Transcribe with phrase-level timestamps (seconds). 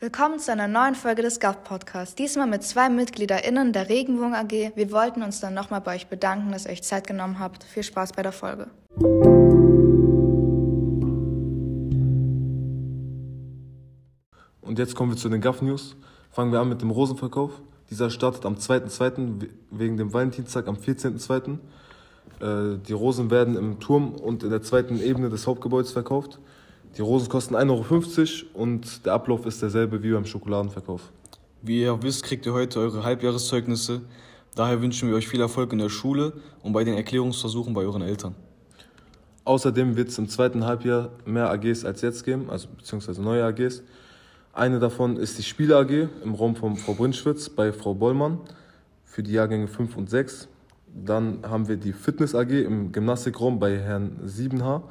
[0.00, 2.14] Willkommen zu einer neuen Folge des GAF Podcasts.
[2.14, 4.70] Diesmal mit zwei MitgliederInnen der Regenbogen AG.
[4.76, 7.64] Wir wollten uns dann nochmal bei euch bedanken, dass ihr euch Zeit genommen habt.
[7.64, 8.68] Viel Spaß bei der Folge.
[14.60, 15.96] Und jetzt kommen wir zu den GAF News.
[16.30, 17.50] Fangen wir an mit dem Rosenverkauf.
[17.90, 19.48] Dieser startet am 2.2.
[19.72, 21.58] wegen dem Valentinstag am 14.2.
[22.40, 26.38] Äh, die Rosen werden im Turm und in der zweiten Ebene des Hauptgebäudes verkauft.
[26.96, 31.12] Die Rosen kosten 1,50 Euro und der Ablauf ist derselbe wie beim Schokoladenverkauf.
[31.62, 34.02] Wie ihr wisst, kriegt ihr heute eure Halbjahreszeugnisse.
[34.54, 38.02] Daher wünschen wir euch viel Erfolg in der Schule und bei den Erklärungsversuchen bei euren
[38.02, 38.34] Eltern.
[39.44, 43.82] Außerdem wird es im zweiten Halbjahr mehr AGs als jetzt geben, also beziehungsweise neue AGs.
[44.52, 48.40] Eine davon ist die Spiele AG im Raum von Frau Brinschwitz bei Frau Bollmann
[49.04, 50.48] für die Jahrgänge 5 und 6.
[50.92, 54.82] Dann haben wir die Fitness AG im Gymnastikraum bei Herrn Siebenhaar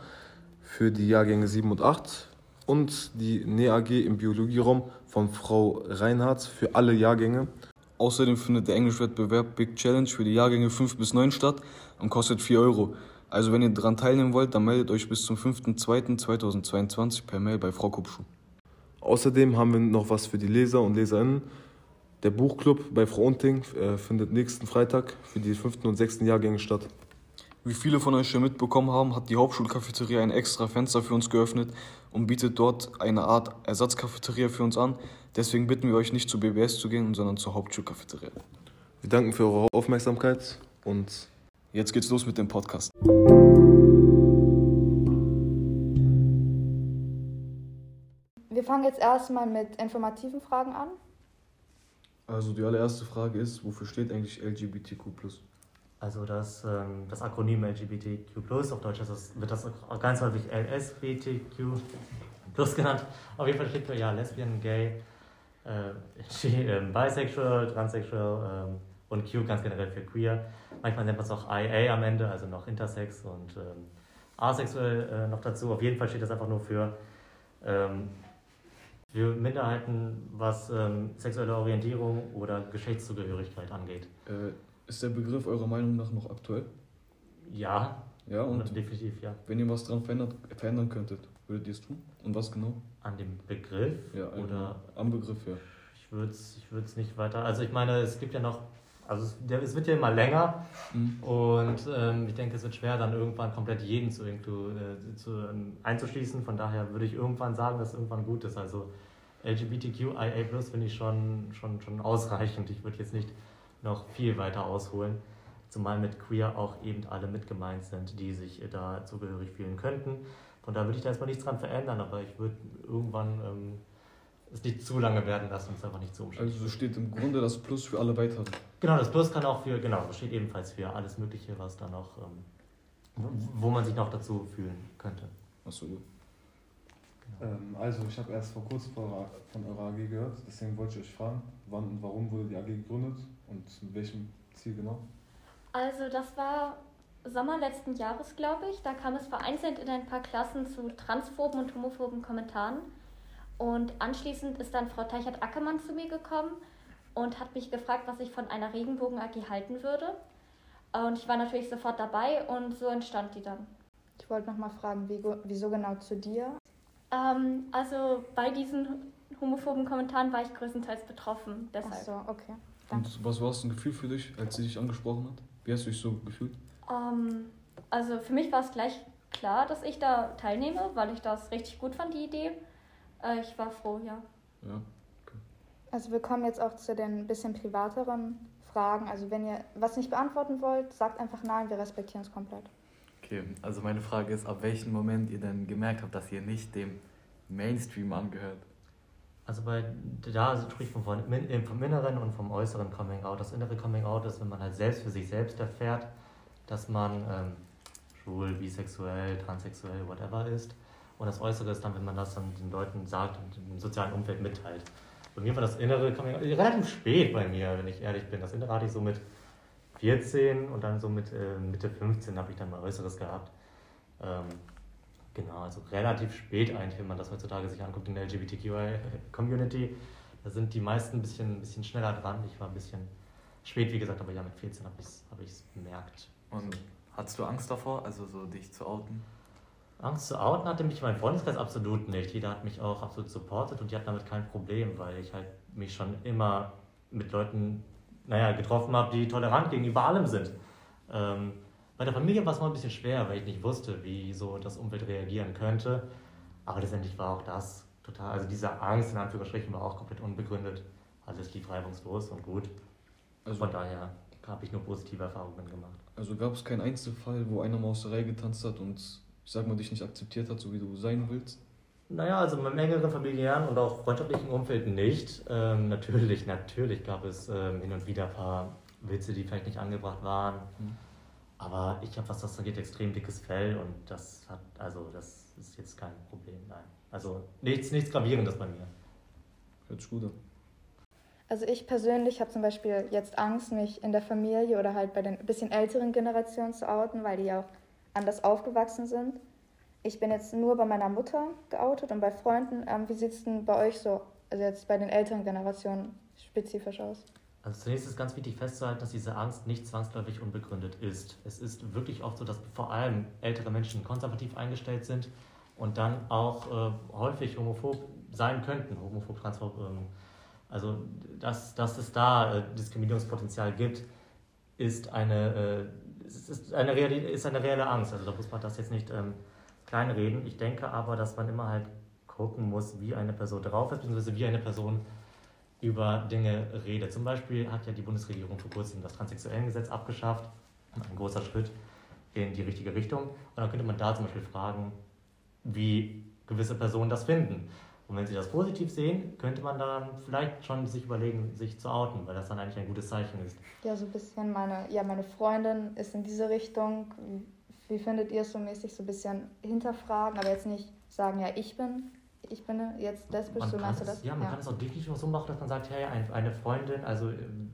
[0.67, 2.27] für die Jahrgänge 7 und 8
[2.65, 7.47] und die NE AG im Biologieraum von Frau Reinhardt für alle Jahrgänge.
[7.97, 11.61] Außerdem findet der Englischwettbewerb Big Challenge für die Jahrgänge 5 bis 9 statt
[11.99, 12.93] und kostet 4 Euro.
[13.29, 17.71] Also wenn ihr daran teilnehmen wollt, dann meldet euch bis zum 5.2.2022 per Mail bei
[17.71, 18.23] Frau Kupschuh.
[18.99, 21.41] Außerdem haben wir noch was für die Leser und Leserinnen.
[22.23, 25.85] Der Buchclub bei Frau Unting äh, findet nächsten Freitag für die 5.
[25.85, 26.21] und 6.
[26.21, 26.87] Jahrgänge statt.
[27.67, 31.29] Wie viele von euch schon mitbekommen haben, hat die Hauptschulcafeteria ein extra Fenster für uns
[31.29, 31.73] geöffnet
[32.11, 34.95] und bietet dort eine Art Ersatzcafeteria für uns an.
[35.35, 38.31] Deswegen bitten wir euch nicht zu BBS zu gehen, sondern zur Hauptschulcafeteria.
[39.01, 41.27] Wir danken für eure Aufmerksamkeit und
[41.73, 42.89] jetzt geht's los mit dem Podcast.
[48.49, 50.87] Wir fangen jetzt erstmal mit informativen Fragen an.
[52.27, 55.03] Also die allererste Frage ist, wofür steht eigentlich LGBTQ+.
[55.99, 61.57] Also das, ähm, das Akronym LGBTQ+, auf Deutsch das, wird das auch ganz häufig LSBTQ
[62.75, 63.05] genannt.
[63.37, 65.01] Auf jeden Fall steht für ja Lesbian, Gay,
[65.65, 68.77] äh, äh, Bisexual, Transsexual ähm,
[69.09, 70.45] und Q ganz generell für Queer.
[70.81, 73.85] Manchmal nennt man es auch IA am Ende, also noch Intersex und ähm,
[74.37, 75.71] asexuell äh, noch dazu.
[75.71, 76.93] Auf jeden Fall steht das einfach nur für,
[77.65, 78.09] ähm,
[79.11, 84.07] für Minderheiten, was ähm, sexuelle Orientierung oder Geschlechtszugehörigkeit angeht.
[84.27, 84.51] Äh,
[84.87, 86.65] ist der Begriff eurer Meinung nach noch aktuell?
[87.51, 88.03] Ja.
[88.29, 89.33] Ja, und definitiv, ja.
[89.47, 92.01] Wenn ihr was daran verändert, verändern könntet, würdet ihr es tun?
[92.23, 92.73] Und was genau?
[93.01, 93.97] An dem Begriff?
[94.13, 95.53] Ja, oder am Begriff, ja.
[95.95, 97.45] Ich würde es ich nicht weiter.
[97.45, 98.61] Also ich meine, es gibt ja noch,
[99.07, 101.23] also es, der, es wird ja immer länger mhm.
[101.23, 104.35] und ähm, ich denke, es wird schwer, dann irgendwann komplett jeden zu, äh,
[105.15, 106.43] zu ähm, einzuschließen.
[106.43, 108.57] Von daher würde ich irgendwann sagen, dass es irgendwann gut ist.
[108.57, 108.91] Also
[109.45, 110.31] LGBTQIA
[110.69, 112.69] finde ich schon, schon, schon ausreichend.
[112.69, 113.29] Ich würde jetzt nicht
[113.81, 115.17] noch viel weiter ausholen.
[115.69, 120.25] Zumal mit queer auch eben alle mit gemeint sind, die sich da zugehörig fühlen könnten.
[120.63, 123.79] Von da würde ich da erstmal nichts dran verändern, aber ich würde irgendwann ähm,
[124.51, 126.49] es nicht zu lange werden lassen und es einfach nicht zu umstellen.
[126.49, 128.45] Also steht im Grunde das Plus für alle weiteren.
[128.79, 131.89] Genau, das Plus kann auch für, genau, das steht ebenfalls für alles Mögliche, was da
[131.89, 132.43] noch, ähm,
[133.15, 133.29] wo,
[133.61, 135.27] wo man sich noch dazu fühlen könnte.
[135.65, 135.97] Achso, ja.
[137.39, 137.51] Genau.
[137.51, 141.13] Ähm, also ich habe erst vor kurzem von eurer AG gehört, deswegen wollte ich euch
[141.13, 143.17] fragen, wann und warum wurde die AG gegründet
[143.47, 144.99] und mit welchem Ziel genau?
[145.73, 146.77] Also das war
[147.25, 148.81] Sommer letzten Jahres, glaube ich.
[148.81, 152.79] Da kam es vereinzelt in ein paar Klassen zu transphoben und homophoben Kommentaren.
[153.57, 156.51] Und anschließend ist dann Frau Teichert-Ackermann zu mir gekommen
[157.15, 160.15] und hat mich gefragt, was ich von einer Regenbogen-AG halten würde.
[160.93, 163.67] Und ich war natürlich sofort dabei und so entstand die dann.
[164.19, 166.57] Ich wollte noch mal fragen, wie, wieso genau zu dir?
[167.11, 171.69] Ähm, also bei diesen homophoben Kommentaren war ich größtenteils betroffen.
[171.73, 171.93] Deshalb.
[171.93, 172.53] Ach so, okay.
[172.89, 175.43] Und was war es ein Gefühl für dich, als sie dich angesprochen hat?
[175.65, 176.55] Wie hast du dich so gefühlt?
[176.89, 177.47] Ähm,
[177.89, 178.99] also für mich war es gleich
[179.31, 182.51] klar, dass ich da teilnehme, weil ich das richtig gut fand, die Idee.
[183.23, 184.21] Äh, ich war froh, ja.
[184.63, 184.81] Ja.
[185.25, 185.37] Okay.
[185.91, 188.39] Also wir kommen jetzt auch zu den bisschen privateren
[188.71, 189.07] Fragen.
[189.09, 192.63] Also wenn ihr was nicht beantworten wollt, sagt einfach nein, wir respektieren es komplett.
[193.27, 196.73] Okay, also meine Frage ist, ab welchem Moment ihr denn gemerkt habt, dass ihr nicht
[196.73, 197.01] dem
[197.49, 198.59] Mainstream angehört?
[199.45, 199.83] Also bei
[200.31, 203.41] da spricht vom, vom inneren und vom äußeren Coming Out.
[203.41, 206.07] Das innere Coming Out ist, wenn man halt selbst für sich selbst erfährt,
[206.67, 207.51] dass man ähm,
[208.23, 210.73] schwul, bisexuell, transsexuell, whatever ist.
[211.17, 214.13] Und das Äußere ist dann, wenn man das dann den Leuten sagt und im sozialen
[214.13, 214.83] Umfeld mitteilt.
[215.35, 218.39] Bei mir war das innere Coming Out relativ spät bei mir, wenn ich ehrlich bin.
[218.39, 219.19] Das innere hatte ich so mit
[219.99, 223.51] 14 und dann so mit äh, Mitte 15 habe ich dann mal Äußeres gehabt.
[224.21, 224.45] Ähm,
[225.37, 229.95] Genau, also relativ spät eigentlich, wenn man das heutzutage sich anguckt in der LGBTQI-Community.
[230.43, 232.43] Da sind die meisten ein bisschen, ein bisschen schneller dran.
[232.47, 233.07] Ich war ein bisschen
[233.63, 236.27] spät, wie gesagt, aber ja, mit 14 habe ich es hab bemerkt.
[236.49, 236.75] Und
[237.15, 239.21] hattest du Angst davor, also so dich zu outen?
[239.99, 242.33] Angst zu outen hatte mich mein Freundeskreis absolut nicht.
[242.33, 245.45] Jeder hat mich auch absolut supportet und die hatten damit kein Problem, weil ich halt
[245.75, 246.73] mich schon immer
[247.11, 247.83] mit Leuten
[248.27, 250.51] naja, getroffen habe, die tolerant gegenüber allem sind.
[251.11, 251.53] Ähm,
[251.97, 254.57] bei der Familie war es mal ein bisschen schwer, weil ich nicht wusste, wie so
[254.59, 256.07] das Umfeld reagieren könnte.
[256.65, 260.83] Aber letztendlich war auch das total, also diese Angst in Anführungsstrichen war auch komplett unbegründet.
[261.25, 262.69] Alles lief reibungslos und gut.
[263.45, 264.11] Also Von daher
[264.45, 265.99] habe ich nur positive Erfahrungen gemacht.
[266.15, 269.51] Also gab es keinen Einzelfall, wo einer mal aus der Reihe getanzt hat und ich
[269.51, 271.61] sag mal dich nicht akzeptiert hat, so wie du sein willst?
[272.09, 275.43] Naja, also im engeren familiären und auch freundschaftlichen Umfeld nicht.
[275.49, 279.77] Ähm, natürlich, natürlich gab es ähm, hin und wieder ein paar Witze, die vielleicht nicht
[279.77, 280.55] angebracht waren.
[280.79, 280.95] Mhm.
[281.57, 285.77] Aber ich habe, was das angeht, extrem dickes Fell und das hat, also das ist
[285.77, 286.83] jetzt kein Problem, nein.
[287.11, 288.87] Also nichts, nichts Gravierendes bei mir.
[289.87, 290.31] Hört sich gut an.
[291.49, 295.21] Also ich persönlich habe zum Beispiel jetzt Angst, mich in der Familie oder halt bei
[295.21, 297.69] den bisschen älteren Generationen zu outen, weil die ja auch
[298.13, 299.39] anders aufgewachsen sind.
[300.03, 302.85] Ich bin jetzt nur bei meiner Mutter geoutet und bei Freunden.
[302.87, 306.99] Ähm, wie sieht es denn bei euch so, also jetzt bei den älteren Generationen spezifisch
[306.99, 307.25] aus?
[307.63, 311.37] Also zunächst ist ganz wichtig festzuhalten, dass diese Angst nicht zwangsläufig unbegründet ist.
[311.43, 315.29] Es ist wirklich oft so, dass vor allem ältere Menschen konservativ eingestellt sind
[315.75, 317.97] und dann auch äh, häufig homophob
[318.31, 319.77] sein könnten, homophob, transphob.
[319.79, 320.07] Ähm,
[320.69, 320.99] also
[321.39, 324.03] dass, dass es da äh, Diskriminierungspotenzial gibt,
[324.77, 325.89] ist eine,
[326.23, 328.13] äh, ist, eine reale, ist eine reelle Angst.
[328.13, 329.33] Also da muss man das jetzt nicht ähm,
[329.87, 330.45] kleinreden.
[330.45, 331.87] Ich denke aber, dass man immer halt
[332.27, 335.03] gucken muss, wie eine Person drauf ist, beziehungsweise wie eine Person
[335.81, 337.11] über Dinge redet.
[337.11, 340.49] Zum Beispiel hat ja die Bundesregierung vor kurzem das Transsexuellengesetz abgeschafft.
[340.95, 341.71] Ein großer Schritt
[342.33, 343.21] in die richtige Richtung.
[343.21, 344.91] Und dann könnte man da zum Beispiel fragen,
[345.63, 347.69] wie gewisse Personen das finden.
[348.07, 351.89] Und wenn sie das positiv sehen, könnte man dann vielleicht schon sich überlegen, sich zu
[351.89, 353.57] outen, weil das dann eigentlich ein gutes Zeichen ist.
[353.83, 357.07] Ja, so ein bisschen meine, ja, meine Freundin ist in diese Richtung.
[357.87, 361.47] Wie findet ihr es so mäßig so ein bisschen hinterfragen, aber jetzt nicht sagen, ja,
[361.55, 362.11] ich bin
[362.49, 364.23] ich bin jetzt lesbisch, man so meinst du das?
[364.23, 364.49] Ja, man ja.
[364.51, 367.71] kann es auch definitiv so machen, dass man sagt, hey, eine Freundin, also ähm,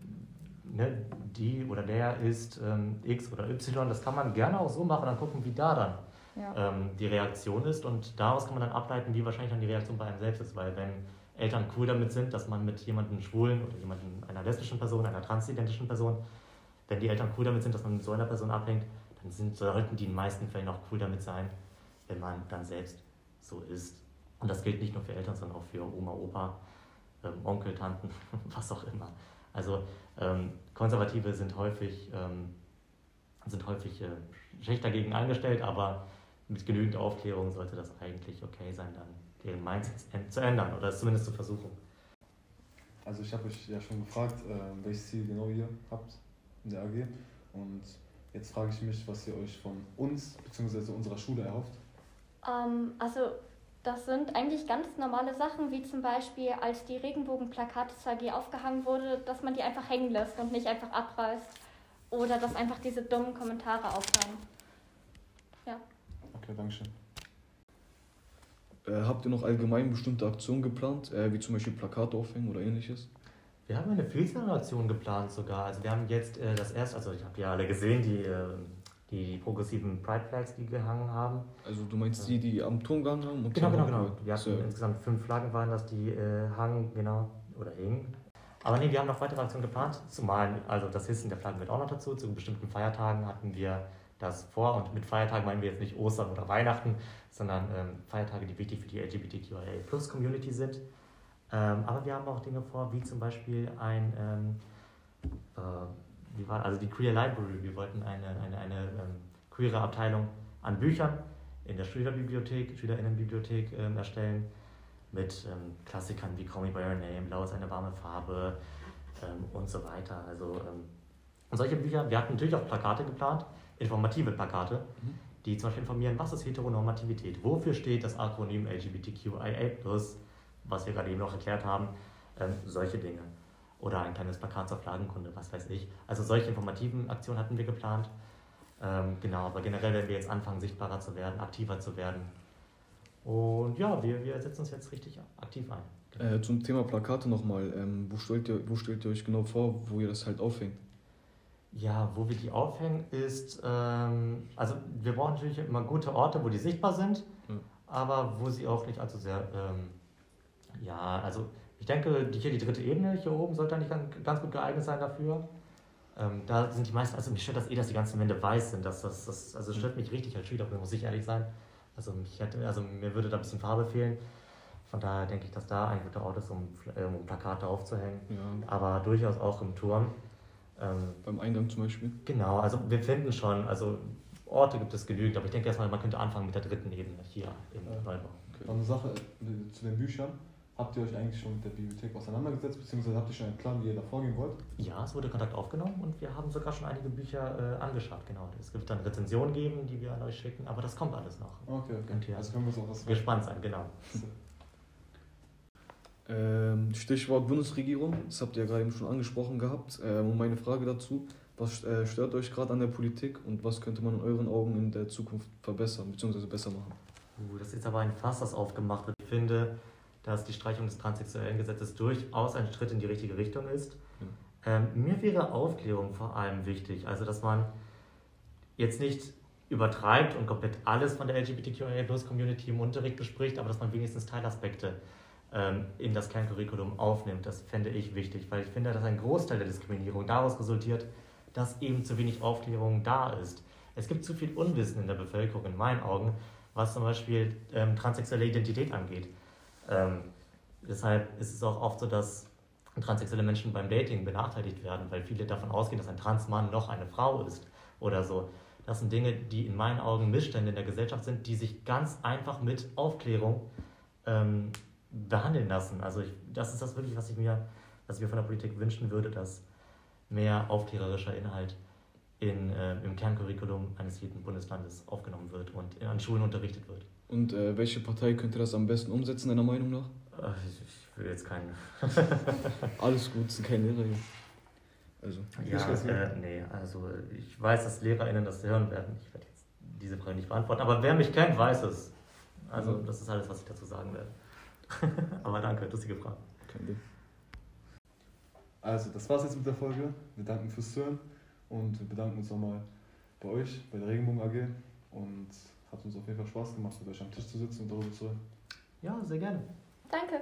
[0.64, 1.06] ne,
[1.36, 5.06] die oder der ist ähm, X oder Y, das kann man gerne auch so machen,
[5.06, 5.98] dann gucken, wie da dann
[6.36, 6.70] ja.
[6.70, 9.98] ähm, die Reaktion ist und daraus kann man dann ableiten, wie wahrscheinlich dann die Reaktion
[9.98, 10.90] bei einem selbst ist, weil wenn
[11.38, 15.22] Eltern cool damit sind, dass man mit jemandem Schwulen oder jemandem, einer lesbischen Person, einer
[15.22, 16.18] transidentischen Person,
[16.88, 18.84] wenn die Eltern cool damit sind, dass man mit so einer Person abhängt,
[19.24, 21.50] dann sind, sollten die in den meisten Fällen auch cool damit sein,
[22.08, 23.00] wenn man dann selbst
[23.42, 23.98] so ist.
[24.40, 26.60] Und das gilt nicht nur für Eltern, sondern auch für Oma, Opa,
[27.24, 28.10] ähm, Onkel, Tanten,
[28.46, 29.10] was auch immer.
[29.54, 29.84] Also
[30.20, 32.54] ähm, Konservative sind häufig, ähm,
[33.46, 34.08] sind häufig äh,
[34.62, 36.08] schlecht dagegen eingestellt, aber
[36.48, 39.08] mit genügend Aufklärung sollte das eigentlich okay sein, dann
[39.44, 41.70] deren Mindset zu ändern oder es zumindest zu versuchen.
[43.06, 46.18] Also ich habe euch ja schon gefragt, äh, welches Ziel genau ihr habt
[46.64, 47.08] in der AG
[47.54, 47.82] und
[48.34, 50.92] jetzt frage ich mich, was ihr euch von uns bzw.
[50.92, 51.74] unserer Schule erhofft.
[52.48, 53.32] Ähm, also
[53.84, 59.22] das sind eigentlich ganz normale Sachen, wie zum Beispiel, als die Regenbogenplakate 2G aufgehangen wurde,
[59.26, 61.48] dass man die einfach hängen lässt und nicht einfach abreißt.
[62.10, 64.38] Oder dass einfach diese dummen Kommentare aufhören.
[65.66, 65.76] Ja.
[66.34, 66.88] Okay, danke schön.
[68.86, 72.62] Äh, habt ihr noch allgemein bestimmte Aktionen geplant, äh, wie zum Beispiel Plakate aufhängen oder
[72.62, 73.08] ähnliches?
[73.68, 75.66] Wir haben eine Vielzahl an Aktionen geplant sogar.
[75.66, 78.66] Also wir haben jetzt äh, das erste, also ich habe ja alle gesehen, die ähm,
[79.14, 81.42] die progressiven Pride Flags, die gehangen haben.
[81.66, 83.54] Also du meinst die, die am Turm gehangen haben?
[83.54, 84.08] genau, genau, genau.
[84.24, 84.66] Wir hatten ja.
[84.66, 87.30] insgesamt fünf Flaggen waren das, die äh, hangen, genau,
[87.60, 88.12] oder hingen.
[88.64, 91.70] Aber nee, wir haben noch weitere Aktionen geplant, zumal, also das Hissen der Flaggen wird
[91.70, 92.16] auch noch dazu.
[92.16, 93.86] Zu bestimmten Feiertagen hatten wir
[94.18, 96.96] das vor und mit Feiertagen meinen wir jetzt nicht Ostern oder Weihnachten,
[97.30, 100.80] sondern ähm, Feiertage, die wichtig für die LGBTQIA-Plus-Community sind.
[101.54, 104.56] Ähm, aber wir haben auch Dinge vor, wie zum Beispiel ein ähm,
[105.56, 105.62] äh,
[106.36, 107.62] wie war, also die Queer Library.
[107.62, 109.16] Wir wollten eine, eine, eine ähm,
[109.50, 110.28] queere Abteilung
[110.62, 111.20] an Büchern
[111.66, 114.46] in der Schülerbibliothek, Schülerinnenbibliothek ähm, erstellen
[115.12, 118.58] mit ähm, Klassikern wie Call Me By Your Name, Blau ist eine warme Farbe
[119.22, 120.24] ähm, und so weiter.
[120.28, 120.60] Also
[121.52, 123.46] solche Bücher, wir hatten natürlich auch Plakate geplant,
[123.78, 125.14] informative Plakate, mhm.
[125.46, 129.70] die zum Beispiel informieren, was ist Heteronormativität, wofür steht das Akronym LGBTQIA+,
[130.66, 131.90] was wir gerade eben noch erklärt haben,
[132.40, 133.22] ähm, solche Dinge
[133.80, 135.88] oder ein kleines Plakat zur Flaggenkunde, was weiß ich.
[136.08, 138.10] Also solche informativen Aktionen hatten wir geplant.
[138.82, 142.22] Ähm, genau, aber generell werden wir jetzt anfangen, sichtbarer zu werden, aktiver zu werden.
[143.26, 145.84] Und ja, wir, wir setzen uns jetzt richtig aktiv ein.
[146.20, 147.74] Äh, zum Thema Plakate nochmal.
[147.76, 150.76] Ähm, wo, stellt ihr, wo stellt ihr euch genau vor, wo ihr das halt aufhängt?
[151.72, 156.50] Ja, wo wir die aufhängen ist, ähm, also wir brauchen natürlich immer gute Orte, wo
[156.50, 157.56] die sichtbar sind, ja.
[157.88, 159.90] aber wo sie auch nicht allzu sehr, ähm,
[160.86, 161.50] ja, also
[161.80, 163.92] ich denke, hier die dritte Ebene hier oben sollte eigentlich
[164.24, 165.48] ganz gut geeignet sein dafür.
[166.18, 168.72] Ähm, da sind die meisten, also mich stört das eh, dass die ganzen Wände weiß
[168.72, 168.86] sind.
[168.86, 171.46] Dass das, das, also das stört mich richtig als Schüler, muss ich ehrlich sein.
[171.96, 174.18] Also, mich hätte, also mir würde da ein bisschen Farbe fehlen.
[174.88, 178.20] Von daher denke ich, dass da ein guter Ort ist, um, um Plakate aufzuhängen.
[178.30, 180.08] Ja, Aber durchaus auch im Turm.
[180.80, 182.12] Ähm, beim Eingang zum Beispiel.
[182.26, 184.00] genau, also wir finden schon, also
[184.46, 187.18] Orte gibt es genügend, aber ich denke erstmal, man könnte anfangen mit der dritten Ebene
[187.24, 188.00] hier in Ja.
[188.02, 188.30] Neubau.
[188.66, 190.30] Noch eine Sache äh, zu den Büchern.
[190.76, 193.84] Habt ihr euch eigentlich schon mit der Bibliothek auseinandergesetzt, beziehungsweise habt ihr schon einen Plan,
[193.84, 194.56] wie ihr da vorgehen wollt?
[194.78, 198.50] Ja, es wurde Kontakt aufgenommen und wir haben sogar schon einige Bücher äh, angeschaut, genau.
[198.60, 201.60] Es wird dann Rezensionen geben, die wir an euch schicken, aber das kommt alles noch.
[201.68, 202.04] Okay, okay.
[202.08, 203.86] Könnt ihr Also können wir auch was gespannt sein, genau.
[206.28, 210.00] Ähm, Stichwort Bundesregierung, das habt ihr ja gerade eben schon angesprochen gehabt.
[210.04, 211.28] Ähm, und meine Frage dazu,
[211.58, 214.76] was äh, stört euch gerade an der Politik und was könnte man in euren Augen
[214.76, 216.48] in der Zukunft verbessern bzw.
[216.48, 216.94] besser machen?
[217.38, 219.18] Uh, das ist jetzt aber ein Fass, das aufgemacht wird.
[219.22, 219.78] Ich finde,
[220.24, 223.96] dass die Streichung des transsexuellen Gesetzes durchaus ein Schritt in die richtige Richtung ist.
[224.66, 227.08] Ähm, mir wäre Aufklärung vor allem wichtig.
[227.08, 227.66] Also, dass man
[228.78, 229.34] jetzt nicht
[229.70, 234.94] übertreibt und komplett alles von der LGBTQIA-Community im Unterricht bespricht, aber dass man wenigstens Teilaspekte
[235.52, 237.46] ähm, in das Kerncurriculum aufnimmt.
[237.46, 241.06] Das fände ich wichtig, weil ich finde, dass ein Großteil der Diskriminierung daraus resultiert,
[241.54, 243.64] dass eben zu wenig Aufklärung da ist.
[243.96, 246.34] Es gibt zu viel Unwissen in der Bevölkerung, in meinen Augen,
[246.74, 249.28] was zum Beispiel ähm, transsexuelle Identität angeht.
[249.90, 250.24] Ähm,
[250.82, 252.50] deshalb ist es auch oft so, dass
[253.02, 257.06] transsexuelle Menschen beim Dating benachteiligt werden, weil viele davon ausgehen, dass ein Transmann noch eine
[257.08, 257.68] Frau ist
[258.00, 258.50] oder so.
[258.86, 262.20] Das sind Dinge, die in meinen Augen Missstände in der Gesellschaft sind, die sich ganz
[262.22, 263.70] einfach mit Aufklärung
[264.26, 264.72] ähm,
[265.10, 266.02] behandeln lassen.
[266.02, 267.66] Also ich, das ist das wirklich, was ich mir,
[268.08, 269.64] was ich mir von der Politik wünschen würde, dass
[270.30, 271.76] mehr aufklärerischer Inhalt
[272.40, 277.06] in, äh, im Kerncurriculum eines jeden Bundeslandes aufgenommen wird und an Schulen unterrichtet wird.
[277.34, 280.08] Und äh, welche Partei könnte das am besten umsetzen, deiner Meinung nach?
[280.70, 281.70] Ich, ich will jetzt keinen.
[283.00, 284.18] Alles gut, sind keine Lehrer hier.
[285.22, 286.14] Also, Ja, Ich weiß nicht.
[286.14, 289.16] äh, nee, also ich weiß, dass LehrerInnen das hören werden.
[289.20, 289.66] Ich werde jetzt
[290.02, 292.12] diese Frage nicht beantworten, aber wer mich kennt, weiß es.
[292.70, 294.30] Also, das ist alles, was ich dazu sagen werde.
[295.44, 296.38] aber danke, lustige Frage.
[296.68, 297.00] kein Ding.
[298.82, 300.14] Also, das war's jetzt mit der Folge.
[300.36, 301.18] Wir danken fürs Zuhören
[301.70, 302.82] und wir bedanken uns nochmal
[303.40, 304.68] bei euch, bei der Regenbogen AG.
[305.12, 305.48] Und
[305.94, 308.12] hat uns auf jeden Fall Spaß gemacht, mit euch am Tisch zu sitzen und darüber
[308.12, 308.42] zu reden.
[309.02, 309.64] Ja, sehr gerne.
[310.10, 310.42] Danke.